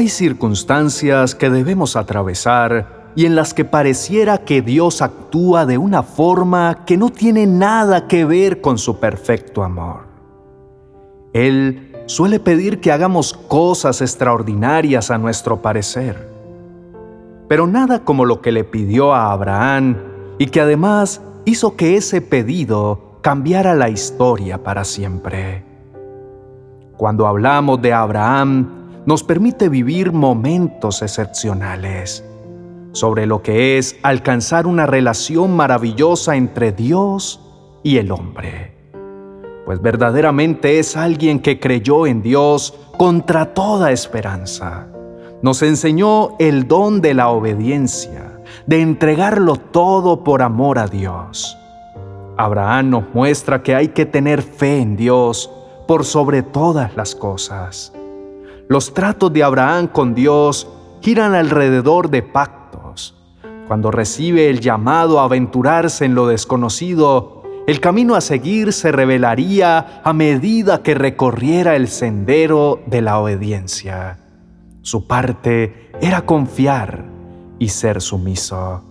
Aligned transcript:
Hay 0.00 0.08
circunstancias 0.08 1.34
que 1.34 1.50
debemos 1.50 1.94
atravesar 1.94 3.12
y 3.14 3.26
en 3.26 3.36
las 3.36 3.52
que 3.52 3.66
pareciera 3.66 4.38
que 4.38 4.62
Dios 4.62 5.02
actúa 5.02 5.66
de 5.66 5.76
una 5.76 6.02
forma 6.02 6.86
que 6.86 6.96
no 6.96 7.10
tiene 7.10 7.46
nada 7.46 8.08
que 8.08 8.24
ver 8.24 8.62
con 8.62 8.78
su 8.78 8.98
perfecto 8.98 9.62
amor. 9.62 10.06
Él 11.34 11.94
suele 12.06 12.40
pedir 12.40 12.80
que 12.80 12.92
hagamos 12.92 13.34
cosas 13.34 14.00
extraordinarias 14.00 15.10
a 15.10 15.18
nuestro 15.18 15.60
parecer, 15.60 16.30
pero 17.46 17.66
nada 17.66 18.02
como 18.02 18.24
lo 18.24 18.40
que 18.40 18.52
le 18.52 18.64
pidió 18.64 19.12
a 19.12 19.32
Abraham 19.32 19.98
y 20.38 20.46
que 20.46 20.62
además 20.62 21.20
hizo 21.44 21.76
que 21.76 21.98
ese 21.98 22.22
pedido 22.22 23.18
cambiara 23.20 23.74
la 23.74 23.90
historia 23.90 24.64
para 24.64 24.84
siempre. 24.84 25.62
Cuando 26.96 27.26
hablamos 27.26 27.82
de 27.82 27.92
Abraham, 27.92 28.79
nos 29.10 29.24
permite 29.24 29.68
vivir 29.68 30.12
momentos 30.12 31.02
excepcionales 31.02 32.24
sobre 32.92 33.26
lo 33.26 33.42
que 33.42 33.76
es 33.76 33.96
alcanzar 34.04 34.68
una 34.68 34.86
relación 34.86 35.56
maravillosa 35.56 36.36
entre 36.36 36.70
Dios 36.70 37.40
y 37.82 37.96
el 37.96 38.12
hombre. 38.12 38.72
Pues 39.66 39.82
verdaderamente 39.82 40.78
es 40.78 40.96
alguien 40.96 41.40
que 41.40 41.58
creyó 41.58 42.06
en 42.06 42.22
Dios 42.22 42.72
contra 42.96 43.52
toda 43.52 43.90
esperanza. 43.90 44.86
Nos 45.42 45.60
enseñó 45.62 46.36
el 46.38 46.68
don 46.68 47.00
de 47.00 47.14
la 47.14 47.30
obediencia, 47.30 48.40
de 48.66 48.80
entregarlo 48.80 49.56
todo 49.56 50.22
por 50.22 50.40
amor 50.40 50.78
a 50.78 50.86
Dios. 50.86 51.58
Abraham 52.36 52.90
nos 52.90 53.12
muestra 53.12 53.64
que 53.64 53.74
hay 53.74 53.88
que 53.88 54.06
tener 54.06 54.40
fe 54.40 54.78
en 54.78 54.96
Dios 54.96 55.50
por 55.88 56.04
sobre 56.04 56.44
todas 56.44 56.94
las 56.94 57.16
cosas 57.16 57.92
los 58.70 58.94
tratos 58.94 59.32
de 59.32 59.42
Abraham 59.42 59.88
con 59.88 60.14
Dios 60.14 60.68
giran 61.00 61.34
alrededor 61.34 62.08
de 62.08 62.22
pactos. 62.22 63.16
Cuando 63.66 63.90
recibe 63.90 64.48
el 64.48 64.60
llamado 64.60 65.18
a 65.18 65.24
aventurarse 65.24 66.04
en 66.04 66.14
lo 66.14 66.28
desconocido, 66.28 67.42
el 67.66 67.80
camino 67.80 68.14
a 68.14 68.20
seguir 68.20 68.72
se 68.72 68.92
revelaría 68.92 70.00
a 70.04 70.12
medida 70.12 70.84
que 70.84 70.94
recorriera 70.94 71.74
el 71.74 71.88
sendero 71.88 72.78
de 72.86 73.02
la 73.02 73.18
obediencia. 73.18 74.20
Su 74.82 75.08
parte 75.08 75.90
era 76.00 76.24
confiar 76.24 77.06
y 77.58 77.70
ser 77.70 78.00
sumiso. 78.00 78.84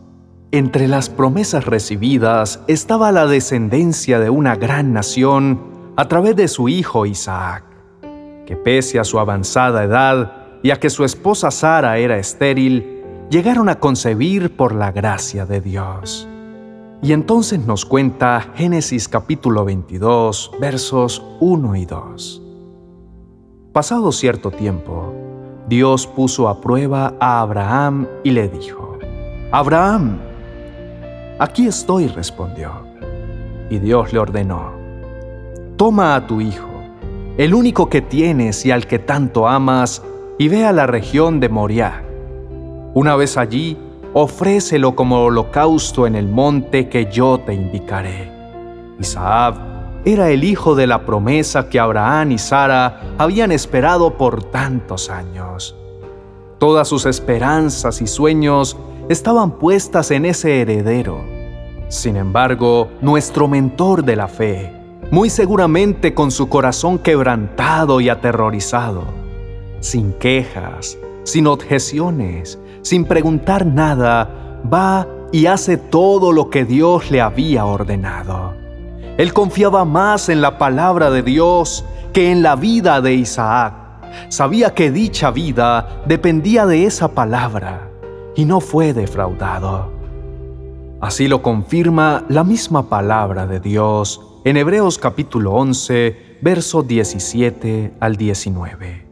Entre 0.51 0.89
las 0.89 1.07
promesas 1.07 1.65
recibidas 1.65 2.59
estaba 2.67 3.13
la 3.13 3.27
descendencia 3.27 4.19
de 4.19 4.29
una 4.29 4.57
gran 4.57 4.91
nación 4.91 5.93
a 5.95 6.09
través 6.09 6.35
de 6.35 6.49
su 6.49 6.67
hijo 6.67 7.05
Isaac 7.05 7.69
que 8.49 8.55
pese 8.55 8.97
a 8.97 9.03
su 9.03 9.19
avanzada 9.19 9.83
edad 9.83 10.33
y 10.63 10.71
a 10.71 10.77
que 10.77 10.89
su 10.89 11.05
esposa 11.05 11.51
Sara 11.51 11.99
era 11.99 12.17
estéril, 12.17 13.03
llegaron 13.29 13.69
a 13.69 13.79
concebir 13.79 14.57
por 14.57 14.73
la 14.73 14.91
gracia 14.91 15.45
de 15.45 15.61
Dios. 15.61 16.27
Y 17.03 17.13
entonces 17.13 17.63
nos 17.67 17.85
cuenta 17.85 18.47
Génesis 18.55 19.07
capítulo 19.07 19.65
22, 19.65 20.53
versos 20.59 21.23
1 21.39 21.75
y 21.75 21.85
2. 21.85 22.41
Pasado 23.71 24.11
cierto 24.11 24.49
tiempo, 24.49 25.13
Dios 25.67 26.07
puso 26.07 26.49
a 26.49 26.59
prueba 26.59 27.13
a 27.19 27.41
Abraham 27.41 28.07
y 28.23 28.31
le 28.31 28.49
dijo, 28.49 28.97
Abraham, 29.51 30.17
aquí 31.37 31.67
estoy, 31.67 32.07
respondió. 32.07 32.71
Y 33.69 33.77
Dios 33.77 34.11
le 34.11 34.17
ordenó, 34.17 34.71
toma 35.77 36.15
a 36.15 36.25
tu 36.25 36.41
hijo 36.41 36.68
el 37.39 37.53
único 37.53 37.87
que 37.87 38.01
tienes 38.01 38.65
y 38.65 38.71
al 38.71 38.85
que 38.85 38.99
tanto 38.99 39.47
amas, 39.47 40.03
y 40.37 40.49
ve 40.49 40.65
a 40.65 40.73
la 40.73 40.87
región 40.87 41.39
de 41.39 41.47
Moriah. 41.47 42.03
Una 42.93 43.15
vez 43.15 43.37
allí, 43.37 43.77
ofrécelo 44.13 44.93
como 44.93 45.23
holocausto 45.23 46.05
en 46.05 46.15
el 46.15 46.27
monte 46.27 46.89
que 46.89 47.09
yo 47.09 47.39
te 47.39 47.53
indicaré. 47.53 48.29
Isaac 48.99 49.55
era 50.03 50.31
el 50.31 50.43
hijo 50.43 50.75
de 50.75 50.85
la 50.85 51.05
promesa 51.05 51.69
que 51.69 51.79
Abraham 51.79 52.33
y 52.33 52.37
Sara 52.37 53.15
habían 53.17 53.53
esperado 53.53 54.17
por 54.17 54.43
tantos 54.43 55.09
años. 55.09 55.77
Todas 56.57 56.89
sus 56.89 57.05
esperanzas 57.05 58.01
y 58.01 58.07
sueños 58.07 58.75
estaban 59.07 59.51
puestas 59.51 60.11
en 60.11 60.25
ese 60.25 60.59
heredero. 60.59 61.23
Sin 61.87 62.17
embargo, 62.17 62.89
nuestro 62.99 63.47
mentor 63.47 64.03
de 64.03 64.17
la 64.17 64.27
fe, 64.27 64.78
muy 65.11 65.29
seguramente 65.29 66.13
con 66.13 66.29
su 66.29 66.49
corazón 66.49 66.99
quebrantado 66.99 67.99
y 67.99 68.09
aterrorizado, 68.09 69.05
sin 69.79 70.13
quejas, 70.13 70.97
sin 71.23 71.47
objeciones, 71.47 72.59
sin 72.81 73.05
preguntar 73.05 73.65
nada, 73.65 74.61
va 74.71 75.07
y 75.31 75.47
hace 75.47 75.77
todo 75.77 76.31
lo 76.31 76.49
que 76.49 76.63
Dios 76.65 77.09
le 77.09 77.21
había 77.21 77.65
ordenado. 77.65 78.53
Él 79.17 79.33
confiaba 79.33 79.83
más 79.83 80.29
en 80.29 80.41
la 80.41 80.57
palabra 80.57 81.09
de 81.09 81.23
Dios 81.23 81.83
que 82.13 82.31
en 82.31 82.41
la 82.41 82.55
vida 82.55 83.01
de 83.01 83.15
Isaac. 83.15 83.73
Sabía 84.29 84.73
que 84.73 84.91
dicha 84.91 85.31
vida 85.31 86.03
dependía 86.07 86.65
de 86.65 86.85
esa 86.85 87.09
palabra 87.09 87.89
y 88.35 88.45
no 88.45 88.59
fue 88.59 88.93
defraudado. 88.93 89.91
Así 91.01 91.27
lo 91.27 91.41
confirma 91.41 92.25
la 92.29 92.43
misma 92.43 92.89
palabra 92.89 93.45
de 93.45 93.59
Dios 93.59 94.28
en 94.45 94.55
Hebreos 94.55 94.97
capítulo 94.97 95.53
11, 95.53 96.37
verso 96.41 96.81
17 96.81 97.95
al 97.99 98.15
19. 98.15 99.05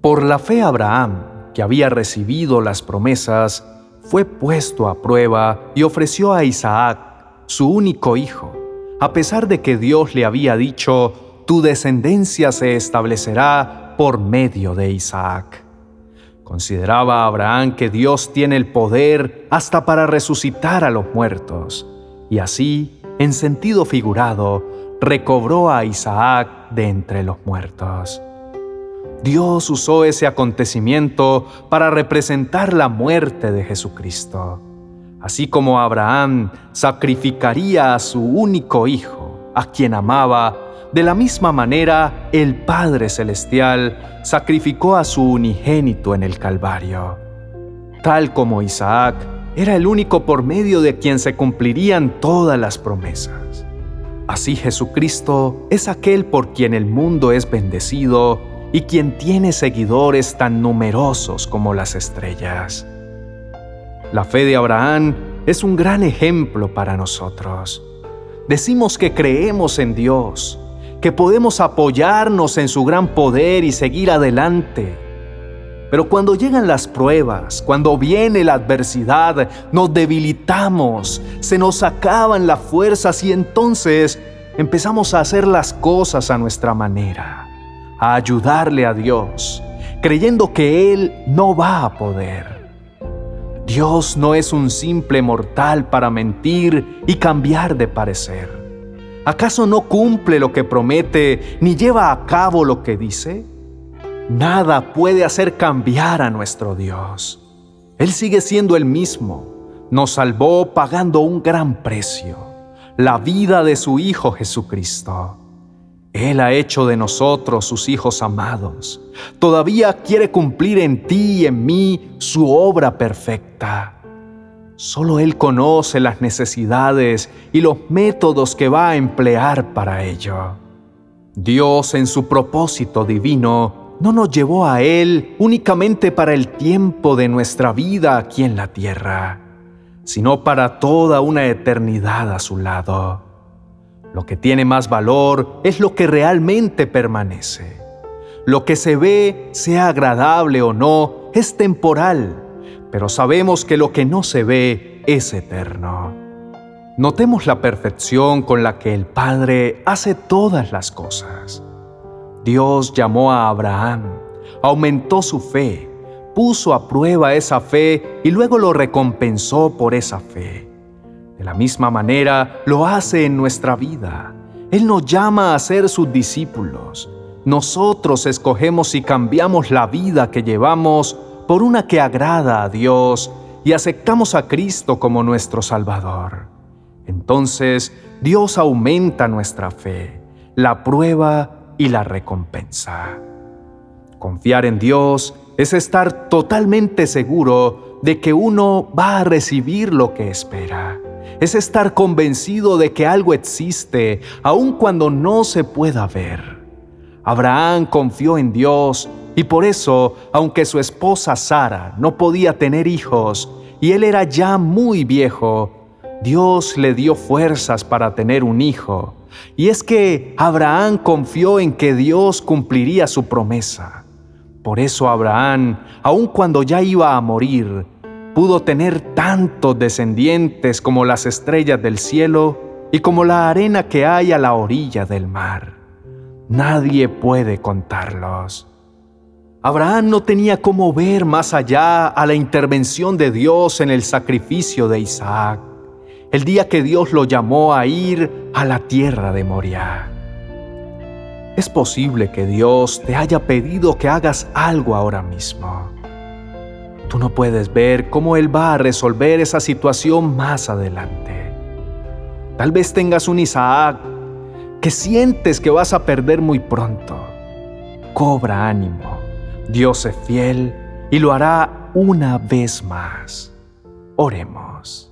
Por 0.00 0.22
la 0.22 0.38
fe 0.38 0.62
Abraham, 0.62 1.52
que 1.52 1.62
había 1.62 1.90
recibido 1.90 2.62
las 2.62 2.80
promesas, 2.80 3.66
fue 4.02 4.24
puesto 4.24 4.88
a 4.88 5.02
prueba 5.02 5.72
y 5.74 5.82
ofreció 5.82 6.32
a 6.32 6.44
Isaac, 6.44 6.98
su 7.46 7.68
único 7.68 8.16
hijo, 8.16 8.52
a 8.98 9.12
pesar 9.12 9.46
de 9.46 9.60
que 9.60 9.76
Dios 9.76 10.14
le 10.14 10.24
había 10.24 10.56
dicho, 10.56 11.42
tu 11.46 11.60
descendencia 11.60 12.50
se 12.50 12.76
establecerá 12.76 13.94
por 13.98 14.18
medio 14.18 14.74
de 14.74 14.90
Isaac. 14.90 15.64
Consideraba 16.44 17.26
Abraham 17.26 17.76
que 17.76 17.90
Dios 17.90 18.32
tiene 18.32 18.56
el 18.56 18.72
poder 18.72 19.46
hasta 19.50 19.84
para 19.84 20.06
resucitar 20.06 20.82
a 20.82 20.90
los 20.90 21.04
muertos, 21.14 21.86
y 22.30 22.38
así 22.38 22.99
en 23.20 23.34
sentido 23.34 23.84
figurado, 23.84 24.64
recobró 24.98 25.70
a 25.70 25.84
Isaac 25.84 26.70
de 26.70 26.88
entre 26.88 27.22
los 27.22 27.36
muertos. 27.44 28.22
Dios 29.22 29.68
usó 29.68 30.06
ese 30.06 30.26
acontecimiento 30.26 31.46
para 31.68 31.90
representar 31.90 32.72
la 32.72 32.88
muerte 32.88 33.52
de 33.52 33.62
Jesucristo. 33.62 34.62
Así 35.20 35.48
como 35.48 35.80
Abraham 35.80 36.50
sacrificaría 36.72 37.94
a 37.94 37.98
su 37.98 38.24
único 38.24 38.86
hijo, 38.86 39.52
a 39.54 39.66
quien 39.66 39.92
amaba, 39.92 40.56
de 40.94 41.02
la 41.02 41.14
misma 41.14 41.52
manera 41.52 42.30
el 42.32 42.54
Padre 42.64 43.10
Celestial 43.10 44.20
sacrificó 44.24 44.96
a 44.96 45.04
su 45.04 45.22
unigénito 45.22 46.14
en 46.14 46.22
el 46.22 46.38
Calvario. 46.38 47.18
Tal 48.02 48.32
como 48.32 48.62
Isaac 48.62 49.14
era 49.56 49.74
el 49.74 49.86
único 49.86 50.24
por 50.24 50.42
medio 50.42 50.80
de 50.80 50.98
quien 50.98 51.18
se 51.18 51.34
cumplirían 51.34 52.20
todas 52.20 52.58
las 52.58 52.78
promesas. 52.78 53.66
Así 54.28 54.54
Jesucristo 54.54 55.66
es 55.70 55.88
aquel 55.88 56.24
por 56.24 56.52
quien 56.52 56.72
el 56.72 56.86
mundo 56.86 57.32
es 57.32 57.50
bendecido 57.50 58.40
y 58.72 58.82
quien 58.82 59.18
tiene 59.18 59.52
seguidores 59.52 60.38
tan 60.38 60.62
numerosos 60.62 61.48
como 61.48 61.74
las 61.74 61.96
estrellas. 61.96 62.86
La 64.12 64.24
fe 64.24 64.44
de 64.44 64.54
Abraham 64.54 65.16
es 65.46 65.64
un 65.64 65.74
gran 65.74 66.04
ejemplo 66.04 66.72
para 66.72 66.96
nosotros. 66.96 67.82
Decimos 68.48 68.98
que 68.98 69.12
creemos 69.14 69.80
en 69.80 69.94
Dios, 69.94 70.60
que 71.00 71.10
podemos 71.10 71.60
apoyarnos 71.60 72.56
en 72.58 72.68
su 72.68 72.84
gran 72.84 73.08
poder 73.08 73.64
y 73.64 73.72
seguir 73.72 74.12
adelante 74.12 75.09
pero 75.90 76.08
cuando 76.08 76.36
llegan 76.36 76.68
las 76.68 76.86
pruebas, 76.86 77.62
cuando 77.62 77.98
viene 77.98 78.44
la 78.44 78.54
adversidad, 78.54 79.48
nos 79.72 79.92
debilitamos, 79.92 81.20
se 81.40 81.58
nos 81.58 81.82
acaban 81.82 82.46
las 82.46 82.60
fuerzas 82.60 83.24
y 83.24 83.32
entonces 83.32 84.18
empezamos 84.56 85.14
a 85.14 85.20
hacer 85.20 85.46
las 85.46 85.72
cosas 85.72 86.30
a 86.30 86.38
nuestra 86.38 86.74
manera, 86.74 87.48
a 87.98 88.14
ayudarle 88.14 88.86
a 88.86 88.94
Dios, 88.94 89.62
creyendo 90.00 90.52
que 90.52 90.92
Él 90.92 91.12
no 91.26 91.56
va 91.56 91.84
a 91.84 91.98
poder. 91.98 92.60
Dios 93.66 94.16
no 94.16 94.34
es 94.34 94.52
un 94.52 94.70
simple 94.70 95.22
mortal 95.22 95.88
para 95.88 96.10
mentir 96.10 97.02
y 97.06 97.14
cambiar 97.16 97.76
de 97.76 97.88
parecer. 97.88 98.48
¿Acaso 99.24 99.66
no 99.66 99.82
cumple 99.82 100.38
lo 100.38 100.52
que 100.52 100.64
promete 100.64 101.58
ni 101.60 101.76
lleva 101.76 102.10
a 102.10 102.26
cabo 102.26 102.64
lo 102.64 102.82
que 102.82 102.96
dice? 102.96 103.44
Nada 104.30 104.92
puede 104.92 105.24
hacer 105.24 105.56
cambiar 105.56 106.22
a 106.22 106.30
nuestro 106.30 106.76
Dios. 106.76 107.40
Él 107.98 108.12
sigue 108.12 108.40
siendo 108.40 108.76
el 108.76 108.84
mismo. 108.84 109.88
Nos 109.90 110.12
salvó 110.12 110.72
pagando 110.72 111.18
un 111.18 111.42
gran 111.42 111.82
precio, 111.82 112.36
la 112.96 113.18
vida 113.18 113.64
de 113.64 113.74
su 113.74 113.98
Hijo 113.98 114.30
Jesucristo. 114.30 115.36
Él 116.12 116.38
ha 116.38 116.52
hecho 116.52 116.86
de 116.86 116.96
nosotros 116.96 117.64
sus 117.64 117.88
hijos 117.88 118.22
amados. 118.22 119.00
Todavía 119.40 119.94
quiere 119.94 120.30
cumplir 120.30 120.78
en 120.78 121.08
ti 121.08 121.40
y 121.40 121.46
en 121.46 121.66
mí 121.66 122.12
su 122.18 122.48
obra 122.48 122.96
perfecta. 122.96 124.00
Solo 124.76 125.18
Él 125.18 125.38
conoce 125.38 125.98
las 125.98 126.20
necesidades 126.20 127.30
y 127.52 127.62
los 127.62 127.78
métodos 127.88 128.54
que 128.54 128.68
va 128.68 128.90
a 128.90 128.96
emplear 128.96 129.74
para 129.74 130.04
ello. 130.04 130.52
Dios 131.34 131.94
en 131.94 132.06
su 132.06 132.28
propósito 132.28 133.04
divino 133.04 133.79
no 134.00 134.12
nos 134.12 134.30
llevó 134.30 134.66
a 134.66 134.82
Él 134.82 135.36
únicamente 135.38 136.10
para 136.10 136.34
el 136.34 136.48
tiempo 136.48 137.16
de 137.16 137.28
nuestra 137.28 137.72
vida 137.72 138.16
aquí 138.16 138.42
en 138.44 138.56
la 138.56 138.68
tierra, 138.68 139.40
sino 140.04 140.42
para 140.42 140.80
toda 140.80 141.20
una 141.20 141.46
eternidad 141.46 142.32
a 142.34 142.38
su 142.38 142.56
lado. 142.56 143.22
Lo 144.12 144.26
que 144.26 144.36
tiene 144.36 144.64
más 144.64 144.88
valor 144.88 145.60
es 145.62 145.78
lo 145.78 145.94
que 145.94 146.06
realmente 146.06 146.86
permanece. 146.86 147.76
Lo 148.46 148.64
que 148.64 148.74
se 148.74 148.96
ve, 148.96 149.50
sea 149.52 149.88
agradable 149.88 150.62
o 150.62 150.72
no, 150.72 151.30
es 151.34 151.56
temporal 151.56 152.48
pero 152.90 153.08
sabemos 153.08 153.64
que 153.64 153.76
lo 153.76 153.92
que 153.92 154.04
no 154.04 154.22
se 154.22 154.44
ve 154.44 155.02
es 155.06 155.32
eterno. 155.32 156.12
Notemos 156.96 157.46
la 157.46 157.60
perfección 157.60 158.42
con 158.42 158.62
la 158.62 158.78
que 158.78 158.92
el 158.94 159.06
Padre 159.06 159.82
hace 159.86 160.14
todas 160.14 160.72
las 160.72 160.90
cosas. 160.90 161.62
Dios 162.44 162.92
llamó 162.94 163.32
a 163.32 163.48
Abraham, 163.48 164.04
aumentó 164.62 165.20
su 165.20 165.40
fe, 165.40 165.90
puso 166.34 166.72
a 166.72 166.88
prueba 166.88 167.34
esa 167.34 167.60
fe 167.60 168.20
y 168.24 168.30
luego 168.30 168.58
lo 168.58 168.72
recompensó 168.72 169.76
por 169.76 169.94
esa 169.94 170.20
fe. 170.20 170.68
De 171.36 171.44
la 171.44 171.54
misma 171.54 171.90
manera 171.90 172.62
lo 172.66 172.86
hace 172.86 173.26
en 173.26 173.36
nuestra 173.36 173.76
vida. 173.76 174.34
Él 174.70 174.86
nos 174.86 175.04
llama 175.04 175.54
a 175.54 175.58
ser 175.58 175.88
sus 175.88 176.10
discípulos. 176.12 177.10
Nosotros 177.44 178.26
escogemos 178.26 178.94
y 178.94 179.02
cambiamos 179.02 179.70
la 179.70 179.86
vida 179.86 180.30
que 180.30 180.42
llevamos 180.42 181.18
por 181.46 181.62
una 181.62 181.86
que 181.86 182.00
agrada 182.00 182.62
a 182.62 182.68
Dios 182.68 183.30
y 183.64 183.72
aceptamos 183.72 184.34
a 184.34 184.48
Cristo 184.48 184.98
como 184.98 185.22
nuestro 185.22 185.60
Salvador. 185.62 186.46
Entonces 187.06 187.92
Dios 188.20 188.56
aumenta 188.56 189.28
nuestra 189.28 189.70
fe, 189.70 190.20
la 190.54 190.84
prueba 190.84 191.59
y 191.80 191.88
la 191.88 192.04
recompensa. 192.04 193.18
Confiar 194.18 194.66
en 194.66 194.78
Dios 194.78 195.34
es 195.56 195.72
estar 195.72 196.28
totalmente 196.28 197.06
seguro 197.06 197.98
de 198.02 198.20
que 198.20 198.34
uno 198.34 198.90
va 198.96 199.20
a 199.20 199.24
recibir 199.24 199.94
lo 199.94 200.12
que 200.12 200.28
espera. 200.28 201.00
Es 201.40 201.54
estar 201.54 201.94
convencido 201.94 202.76
de 202.76 202.92
que 202.92 203.06
algo 203.06 203.32
existe 203.32 204.20
aun 204.42 204.74
cuando 204.74 205.08
no 205.08 205.42
se 205.42 205.64
pueda 205.64 206.06
ver. 206.06 206.60
Abraham 207.24 207.86
confió 207.86 208.36
en 208.36 208.52
Dios 208.52 209.08
y 209.34 209.44
por 209.44 209.64
eso, 209.64 210.16
aunque 210.34 210.66
su 210.66 210.80
esposa 210.80 211.34
Sara 211.34 211.94
no 211.96 212.18
podía 212.18 212.58
tener 212.58 212.88
hijos 212.88 213.50
y 213.80 213.92
él 213.92 214.04
era 214.04 214.24
ya 214.24 214.58
muy 214.58 215.04
viejo, 215.04 215.70
Dios 216.22 216.76
le 216.76 216.92
dio 216.92 217.14
fuerzas 217.14 217.84
para 217.84 218.14
tener 218.14 218.44
un 218.44 218.60
hijo. 218.60 219.14
Y 219.56 219.68
es 219.68 219.82
que 219.82 220.34
Abraham 220.36 220.98
confió 220.98 221.60
en 221.60 221.72
que 221.72 221.94
Dios 221.94 222.42
cumpliría 222.42 223.06
su 223.06 223.26
promesa. 223.26 224.04
Por 224.62 224.78
eso 224.78 225.08
Abraham, 225.08 225.78
aun 226.02 226.26
cuando 226.26 226.62
ya 226.62 226.82
iba 226.82 227.16
a 227.16 227.20
morir, 227.20 227.86
pudo 228.34 228.60
tener 228.60 229.00
tantos 229.14 229.78
descendientes 229.78 230.80
como 230.80 231.04
las 231.04 231.26
estrellas 231.26 231.82
del 231.82 231.98
cielo 231.98 232.88
y 232.92 233.00
como 233.00 233.24
la 233.24 233.48
arena 233.50 233.88
que 233.88 234.06
hay 234.06 234.32
a 234.32 234.38
la 234.38 234.54
orilla 234.54 235.06
del 235.06 235.26
mar. 235.26 235.74
Nadie 236.48 237.08
puede 237.08 237.58
contarlos. 237.58 238.66
Abraham 239.62 240.08
no 240.08 240.22
tenía 240.22 240.60
cómo 240.60 240.92
ver 240.92 241.24
más 241.24 241.52
allá 241.52 242.08
a 242.08 242.26
la 242.26 242.34
intervención 242.34 243.18
de 243.18 243.30
Dios 243.30 243.80
en 243.80 243.90
el 243.90 244.02
sacrificio 244.02 244.88
de 244.88 245.00
Isaac, 245.00 245.60
el 246.32 246.44
día 246.44 246.68
que 246.68 246.82
Dios 246.82 247.12
lo 247.12 247.24
llamó 247.24 247.74
a 247.74 247.86
ir 247.86 248.50
a 248.54 248.64
la 248.64 248.80
tierra 248.80 249.32
de 249.32 249.44
Moriah. 249.44 250.08
Es 251.56 251.68
posible 251.68 252.30
que 252.30 252.46
Dios 252.46 253.02
te 253.04 253.16
haya 253.16 253.40
pedido 253.40 253.98
que 253.98 254.08
hagas 254.08 254.46
algo 254.54 254.94
ahora 254.94 255.22
mismo. 255.22 255.90
Tú 257.08 257.18
no 257.18 257.30
puedes 257.30 257.72
ver 257.72 258.08
cómo 258.08 258.36
Él 258.36 258.54
va 258.54 258.74
a 258.74 258.78
resolver 258.78 259.40
esa 259.40 259.58
situación 259.58 260.36
más 260.36 260.70
adelante. 260.70 261.52
Tal 262.56 262.70
vez 262.70 262.92
tengas 262.92 263.26
un 263.26 263.40
Isaac 263.40 263.98
que 264.80 264.90
sientes 264.90 265.60
que 265.60 265.70
vas 265.70 265.92
a 265.92 266.04
perder 266.04 266.40
muy 266.40 266.60
pronto. 266.60 267.16
Cobra 268.14 268.68
ánimo 268.68 269.20
Dios 269.72 270.04
es 270.04 270.16
fiel 270.26 270.74
y 271.12 271.20
lo 271.20 271.32
hará 271.32 271.90
una 271.94 272.38
vez 272.38 272.82
más. 272.82 273.52
Oremos. 274.16 275.09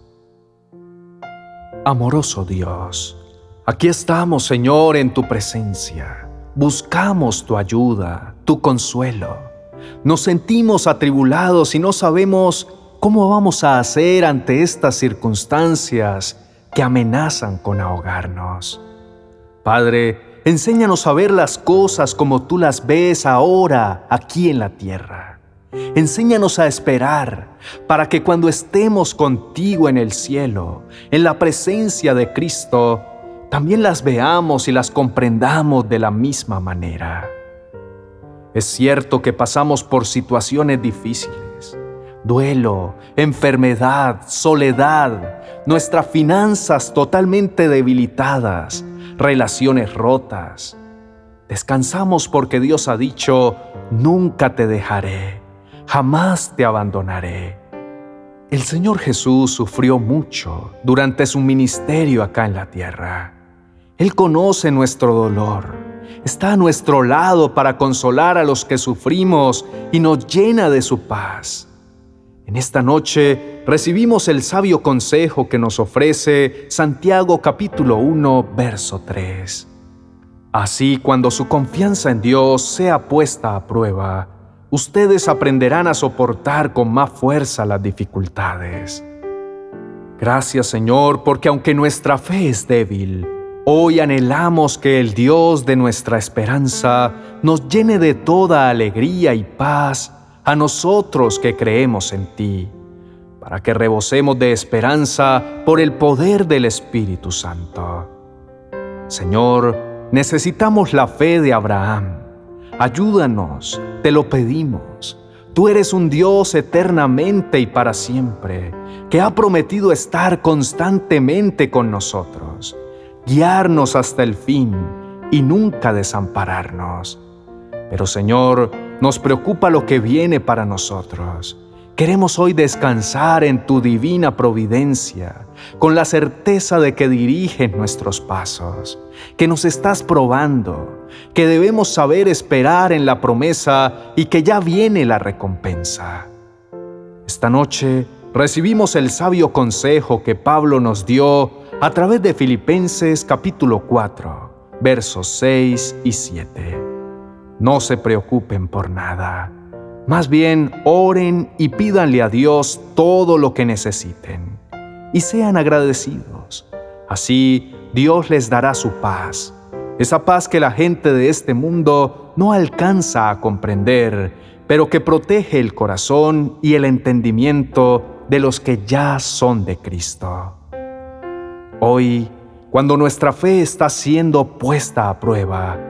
Amoroso 1.88 2.44
Dios, 2.44 3.16
aquí 3.64 3.88
estamos, 3.88 4.44
Señor, 4.44 4.94
en 4.98 5.14
tu 5.14 5.26
presencia. 5.26 6.28
Buscamos 6.54 7.46
tu 7.46 7.56
ayuda, 7.56 8.34
tu 8.44 8.60
consuelo. 8.60 9.38
Nos 10.04 10.20
sentimos 10.20 10.86
atribulados 10.86 11.74
y 11.74 11.78
no 11.78 11.94
sabemos 11.94 12.68
cómo 13.00 13.30
vamos 13.30 13.64
a 13.64 13.78
hacer 13.78 14.26
ante 14.26 14.60
estas 14.62 14.96
circunstancias 14.96 16.36
que 16.74 16.82
amenazan 16.82 17.56
con 17.56 17.80
ahogarnos. 17.80 18.82
Padre, 19.64 20.42
Enséñanos 20.44 21.06
a 21.06 21.14
ver 21.14 21.30
las 21.30 21.56
cosas 21.56 22.14
como 22.14 22.42
tú 22.42 22.58
las 22.58 22.86
ves 22.86 23.24
ahora 23.24 24.06
aquí 24.10 24.50
en 24.50 24.58
la 24.58 24.70
tierra. 24.76 25.37
Enséñanos 25.72 26.58
a 26.58 26.66
esperar 26.66 27.48
para 27.86 28.08
que 28.08 28.22
cuando 28.22 28.48
estemos 28.48 29.14
contigo 29.14 29.88
en 29.88 29.98
el 29.98 30.12
cielo, 30.12 30.84
en 31.10 31.24
la 31.24 31.38
presencia 31.38 32.14
de 32.14 32.32
Cristo, 32.32 33.02
también 33.50 33.82
las 33.82 34.02
veamos 34.02 34.68
y 34.68 34.72
las 34.72 34.90
comprendamos 34.90 35.88
de 35.88 35.98
la 35.98 36.10
misma 36.10 36.60
manera. 36.60 37.28
Es 38.54 38.64
cierto 38.64 39.20
que 39.20 39.32
pasamos 39.32 39.84
por 39.84 40.06
situaciones 40.06 40.80
difíciles, 40.80 41.78
duelo, 42.24 42.94
enfermedad, 43.16 44.22
soledad, 44.26 45.64
nuestras 45.66 46.06
finanzas 46.06 46.94
totalmente 46.94 47.68
debilitadas, 47.68 48.84
relaciones 49.18 49.92
rotas. 49.92 50.76
Descansamos 51.48 52.28
porque 52.28 52.60
Dios 52.60 52.88
ha 52.88 52.96
dicho, 52.96 53.56
nunca 53.90 54.54
te 54.54 54.66
dejaré, 54.66 55.40
jamás 55.88 56.54
te 56.54 56.66
abandonaré. 56.66 57.56
El 58.50 58.60
Señor 58.60 58.98
Jesús 58.98 59.52
sufrió 59.52 59.98
mucho 59.98 60.72
durante 60.84 61.24
su 61.24 61.40
ministerio 61.40 62.22
acá 62.22 62.44
en 62.44 62.54
la 62.54 62.70
tierra. 62.70 63.32
Él 63.96 64.14
conoce 64.14 64.70
nuestro 64.70 65.14
dolor, 65.14 65.74
está 66.26 66.52
a 66.52 66.56
nuestro 66.58 67.02
lado 67.02 67.54
para 67.54 67.78
consolar 67.78 68.36
a 68.36 68.44
los 68.44 68.66
que 68.66 68.76
sufrimos 68.76 69.64
y 69.90 69.98
nos 69.98 70.26
llena 70.26 70.68
de 70.68 70.82
su 70.82 71.00
paz. 71.00 71.68
En 72.44 72.56
esta 72.56 72.82
noche 72.82 73.62
recibimos 73.66 74.28
el 74.28 74.42
sabio 74.42 74.82
consejo 74.82 75.48
que 75.48 75.58
nos 75.58 75.80
ofrece 75.80 76.66
Santiago 76.68 77.40
capítulo 77.40 77.96
1, 77.96 78.48
verso 78.54 79.02
3. 79.06 79.66
Así, 80.52 80.98
cuando 81.02 81.30
su 81.30 81.48
confianza 81.48 82.10
en 82.10 82.20
Dios 82.20 82.62
sea 82.62 83.08
puesta 83.08 83.56
a 83.56 83.66
prueba, 83.66 84.37
ustedes 84.70 85.28
aprenderán 85.28 85.86
a 85.86 85.94
soportar 85.94 86.72
con 86.72 86.92
más 86.92 87.10
fuerza 87.10 87.64
las 87.64 87.82
dificultades. 87.82 89.04
Gracias 90.18 90.66
Señor, 90.66 91.22
porque 91.22 91.48
aunque 91.48 91.74
nuestra 91.74 92.18
fe 92.18 92.48
es 92.48 92.66
débil, 92.66 93.26
hoy 93.64 94.00
anhelamos 94.00 94.78
que 94.78 94.98
el 94.98 95.14
Dios 95.14 95.64
de 95.64 95.76
nuestra 95.76 96.18
esperanza 96.18 97.12
nos 97.42 97.68
llene 97.68 97.98
de 97.98 98.14
toda 98.14 98.68
alegría 98.68 99.34
y 99.34 99.44
paz 99.44 100.12
a 100.44 100.56
nosotros 100.56 101.38
que 101.38 101.56
creemos 101.56 102.12
en 102.12 102.26
ti, 102.34 102.68
para 103.38 103.60
que 103.62 103.74
rebosemos 103.74 104.38
de 104.38 104.52
esperanza 104.52 105.42
por 105.64 105.78
el 105.80 105.92
poder 105.92 106.46
del 106.46 106.64
Espíritu 106.64 107.30
Santo. 107.30 108.08
Señor, 109.08 109.76
necesitamos 110.10 110.92
la 110.92 111.06
fe 111.06 111.40
de 111.40 111.52
Abraham. 111.52 112.27
Ayúdanos, 112.78 113.80
te 114.02 114.10
lo 114.10 114.28
pedimos. 114.28 115.18
Tú 115.54 115.68
eres 115.68 115.92
un 115.92 116.08
Dios 116.08 116.54
eternamente 116.54 117.58
y 117.58 117.66
para 117.66 117.92
siempre, 117.92 118.72
que 119.10 119.20
ha 119.20 119.34
prometido 119.34 119.92
estar 119.92 120.42
constantemente 120.42 121.70
con 121.70 121.90
nosotros, 121.90 122.76
guiarnos 123.26 123.96
hasta 123.96 124.22
el 124.22 124.34
fin 124.34 124.74
y 125.30 125.42
nunca 125.42 125.92
desampararnos. 125.92 127.18
Pero 127.90 128.06
Señor, 128.06 128.70
nos 129.00 129.18
preocupa 129.18 129.70
lo 129.70 129.86
que 129.86 129.98
viene 129.98 130.40
para 130.40 130.64
nosotros. 130.64 131.56
Queremos 131.98 132.38
hoy 132.38 132.52
descansar 132.52 133.42
en 133.42 133.66
tu 133.66 133.80
divina 133.80 134.36
providencia, 134.36 135.48
con 135.80 135.96
la 135.96 136.04
certeza 136.04 136.78
de 136.78 136.94
que 136.94 137.08
diriges 137.08 137.76
nuestros 137.76 138.20
pasos, 138.20 139.00
que 139.36 139.48
nos 139.48 139.64
estás 139.64 140.04
probando, 140.04 141.08
que 141.34 141.48
debemos 141.48 141.92
saber 141.92 142.28
esperar 142.28 142.92
en 142.92 143.04
la 143.04 143.20
promesa 143.20 144.12
y 144.14 144.26
que 144.26 144.44
ya 144.44 144.60
viene 144.60 145.04
la 145.06 145.18
recompensa. 145.18 146.28
Esta 147.26 147.50
noche 147.50 148.06
recibimos 148.32 148.94
el 148.94 149.10
sabio 149.10 149.52
consejo 149.52 150.22
que 150.22 150.36
Pablo 150.36 150.78
nos 150.78 151.04
dio 151.04 151.50
a 151.80 151.90
través 151.90 152.22
de 152.22 152.32
Filipenses 152.32 153.24
capítulo 153.24 153.80
4, 153.88 154.76
versos 154.80 155.26
6 155.40 155.96
y 156.04 156.12
7. 156.12 156.78
No 157.58 157.80
se 157.80 157.96
preocupen 157.96 158.68
por 158.68 158.88
nada 158.88 159.57
más 160.08 160.30
bien, 160.30 160.72
oren 160.84 161.50
y 161.58 161.68
pídanle 161.68 162.22
a 162.22 162.30
Dios 162.30 162.80
todo 162.94 163.36
lo 163.36 163.52
que 163.52 163.66
necesiten 163.66 164.58
y 165.12 165.20
sean 165.20 165.58
agradecidos. 165.58 166.66
Así, 167.10 167.74
Dios 167.92 168.30
les 168.30 168.48
dará 168.48 168.72
su 168.72 168.88
paz, 169.02 169.54
esa 169.98 170.24
paz 170.24 170.48
que 170.48 170.60
la 170.60 170.70
gente 170.70 171.12
de 171.12 171.28
este 171.28 171.52
mundo 171.52 172.32
no 172.36 172.54
alcanza 172.54 173.28
a 173.28 173.38
comprender, 173.42 174.32
pero 174.66 174.88
que 174.88 175.00
protege 175.00 175.60
el 175.60 175.74
corazón 175.74 176.56
y 176.62 176.72
el 176.72 176.86
entendimiento 176.86 178.24
de 178.30 178.40
los 178.40 178.60
que 178.60 178.80
ya 178.86 179.18
son 179.18 179.66
de 179.66 179.76
Cristo. 179.76 180.54
Hoy, 181.80 182.30
cuando 182.70 182.96
nuestra 182.96 183.34
fe 183.34 183.60
está 183.60 183.90
siendo 183.90 184.58
puesta 184.58 185.10
a 185.10 185.20
prueba, 185.20 185.87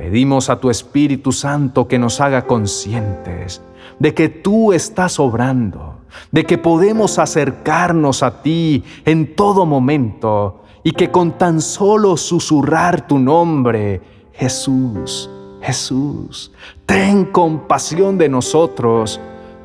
Pedimos 0.00 0.48
a 0.48 0.58
tu 0.58 0.70
Espíritu 0.70 1.30
Santo 1.30 1.86
que 1.86 1.98
nos 1.98 2.22
haga 2.22 2.46
conscientes 2.46 3.60
de 3.98 4.14
que 4.14 4.30
tú 4.30 4.72
estás 4.72 5.20
obrando, 5.20 5.96
de 6.32 6.46
que 6.46 6.56
podemos 6.56 7.18
acercarnos 7.18 8.22
a 8.22 8.40
ti 8.40 8.82
en 9.04 9.36
todo 9.36 9.66
momento 9.66 10.62
y 10.82 10.92
que 10.92 11.10
con 11.10 11.36
tan 11.36 11.60
solo 11.60 12.16
susurrar 12.16 13.06
tu 13.06 13.18
nombre, 13.18 14.00
Jesús, 14.32 15.28
Jesús, 15.60 16.50
ten 16.86 17.26
compasión 17.26 18.16
de 18.16 18.30
nosotros, 18.30 19.20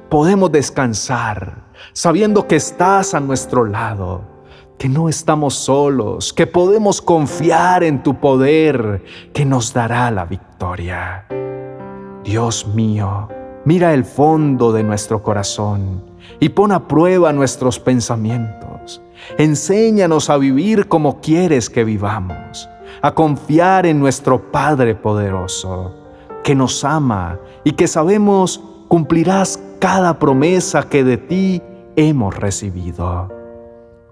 podemos 0.09 0.51
descansar 0.51 1.63
sabiendo 1.93 2.45
que 2.45 2.57
estás 2.57 3.13
a 3.13 3.21
nuestro 3.21 3.63
lado 3.63 4.34
que 4.77 4.89
no 4.89 5.09
estamos 5.09 5.55
solos, 5.55 6.33
que 6.33 6.47
podemos 6.47 7.01
confiar 7.01 7.83
en 7.83 8.03
tu 8.03 8.19
poder, 8.19 9.03
que 9.33 9.45
nos 9.45 9.73
dará 9.73 10.11
la 10.11 10.25
victoria. 10.25 11.25
Dios 12.23 12.67
mío, 12.67 13.29
mira 13.63 13.93
el 13.93 14.03
fondo 14.03 14.71
de 14.71 14.83
nuestro 14.83 15.23
corazón 15.23 16.03
y 16.39 16.49
pon 16.49 16.71
a 16.71 16.87
prueba 16.87 17.31
nuestros 17.31 17.79
pensamientos. 17.79 19.01
Enséñanos 19.37 20.29
a 20.29 20.37
vivir 20.37 20.87
como 20.87 21.21
quieres 21.21 21.69
que 21.69 21.83
vivamos, 21.83 22.69
a 23.01 23.13
confiar 23.13 23.85
en 23.85 23.99
nuestro 23.99 24.51
Padre 24.51 24.95
poderoso, 24.95 25.95
que 26.43 26.55
nos 26.55 26.83
ama 26.83 27.39
y 27.63 27.71
que 27.71 27.87
sabemos 27.87 28.61
cumplirás 28.87 29.59
cada 29.79 30.19
promesa 30.19 30.89
que 30.89 31.03
de 31.03 31.17
ti 31.17 31.61
hemos 31.95 32.35
recibido. 32.35 33.44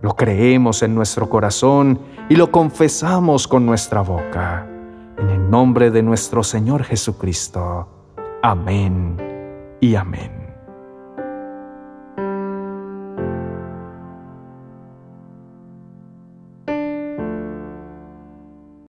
Lo 0.04 0.18
creemos 0.18 0.84
en 0.84 0.94
nuestro 0.94 1.30
corazón 1.30 1.98
y 2.28 2.36
lo 2.36 2.52
confesamos 2.52 3.48
con 3.48 3.66
nuestra 3.66 4.02
boca. 4.02 4.68
En 5.18 5.30
el 5.30 5.50
nombre 5.50 5.92
de 5.92 6.04
nuestro 6.04 6.44
Señor 6.44 6.84
Jesucristo. 6.84 7.88
Amén 8.42 9.78
y 9.80 9.96
amén. 9.96 10.43